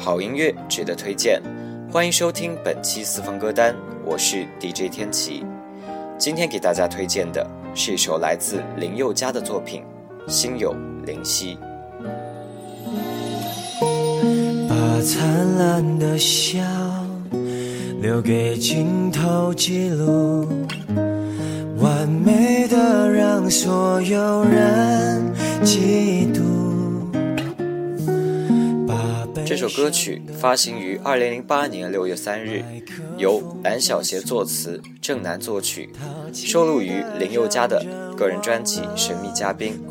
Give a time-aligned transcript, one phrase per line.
[0.00, 1.42] 好音乐值得推荐，
[1.90, 3.74] 欢迎收听本期私房歌单，
[4.04, 5.44] 我是 DJ 天琪。
[6.16, 7.44] 今天给大家推荐的
[7.74, 9.82] 是一首来自林宥嘉的作品
[10.30, 10.72] 《心有
[11.04, 11.56] 灵犀》。
[14.68, 16.60] 把灿烂的笑
[18.00, 20.46] 留给镜头记录，
[21.80, 25.34] 完美的让所有人
[25.64, 26.37] 嫉妒。
[29.48, 32.62] 这首歌曲发行于二零零八年六月三日，
[33.16, 35.88] 由蓝小邪作词，郑楠作曲，
[36.34, 37.82] 收录于林宥嘉的
[38.14, 39.82] 个人专辑《神秘嘉宾》。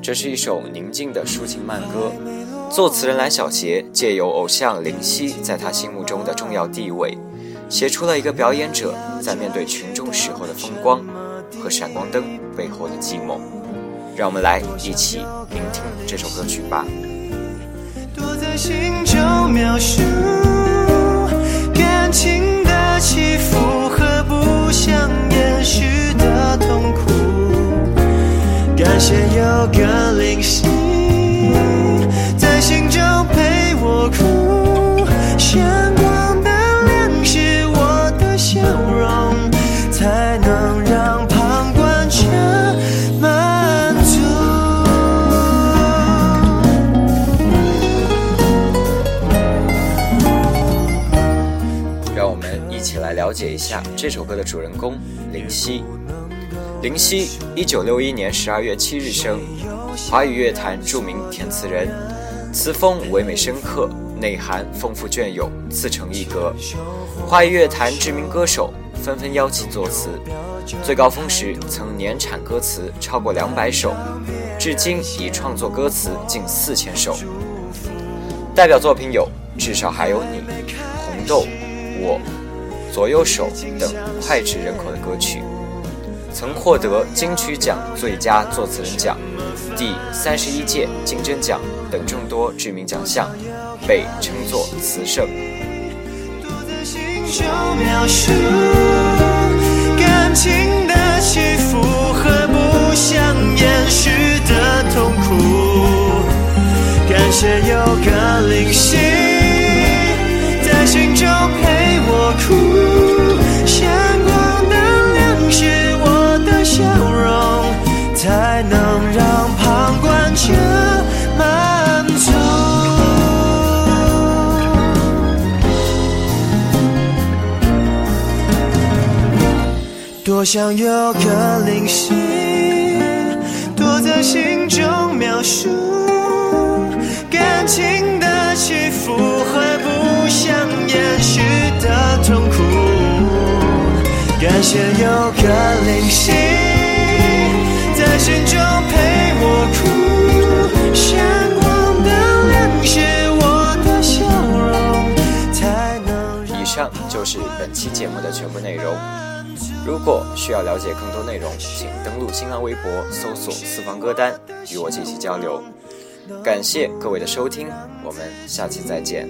[0.00, 2.12] 这是一首宁静的抒情慢歌，
[2.70, 7.18] 作词人蓝小邪借由偶像林夕在他心目中的重要地位，
[7.68, 11.04] 写出了一个表演者在面对群众时候的风光
[11.60, 13.40] 和闪光灯背后的寂寞。
[14.14, 15.16] 让我们来一起
[15.50, 16.86] 聆听这首歌曲吧。
[18.56, 20.00] 心中描述
[21.74, 27.10] 感情的起伏和不想掩饰的痛苦。
[28.76, 29.14] 感谢
[52.34, 54.98] 我们一起来了解一下这首歌的主人公
[55.32, 55.84] 林夕。
[56.82, 59.38] 林夕，一九六一年十二月七日生，
[60.10, 61.88] 华语乐坛著名填词人，
[62.52, 63.88] 词风唯美深刻，
[64.20, 66.52] 内涵丰富隽永，自成一格。
[67.24, 70.08] 华语乐坛知名歌手纷纷邀请作词，
[70.82, 73.94] 最高峰时曾年产歌词超过两百首，
[74.58, 77.16] 至今已创作歌词近四千首。
[78.56, 80.38] 代表作品有《至少还有你》
[81.06, 81.42] 《红豆》
[82.04, 82.18] 《我》。
[82.92, 83.48] 左右手
[83.80, 85.42] 等脍炙人口的歌曲，
[86.32, 89.16] 曾获得金曲奖最佳作词人奖、
[89.76, 91.60] 第三十一届金针奖
[91.90, 93.28] 等众多知名奖项，
[93.84, 95.26] 被称作词圣。
[99.98, 101.82] 感情的起伏
[102.12, 106.22] 和不想掩饰的痛苦，
[107.10, 108.10] 感谢有个
[130.44, 132.12] 多想有个灵犀，
[133.74, 135.70] 躲在心中描述
[137.30, 140.54] 感情的起伏和不想。
[140.86, 141.40] 掩饰
[141.80, 142.62] 的痛苦，
[144.38, 145.48] 感谢有个
[145.86, 146.30] 灵犀
[147.96, 148.60] 在心中
[148.90, 151.16] 陪我哭，闪
[151.58, 151.64] 光
[152.04, 152.10] 的
[152.50, 153.00] 脸是
[153.40, 153.42] 我
[153.82, 154.20] 的笑
[154.52, 155.08] 容，
[155.54, 158.94] 才能以上就是本期节目的全部内容。
[159.86, 164.32] 如果需要了解更多内容请登录新浪微博搜索四方歌单
[164.72, 165.62] 与我进行交流。
[166.42, 167.68] 感谢各位的收听
[168.02, 169.28] 我们下期再见。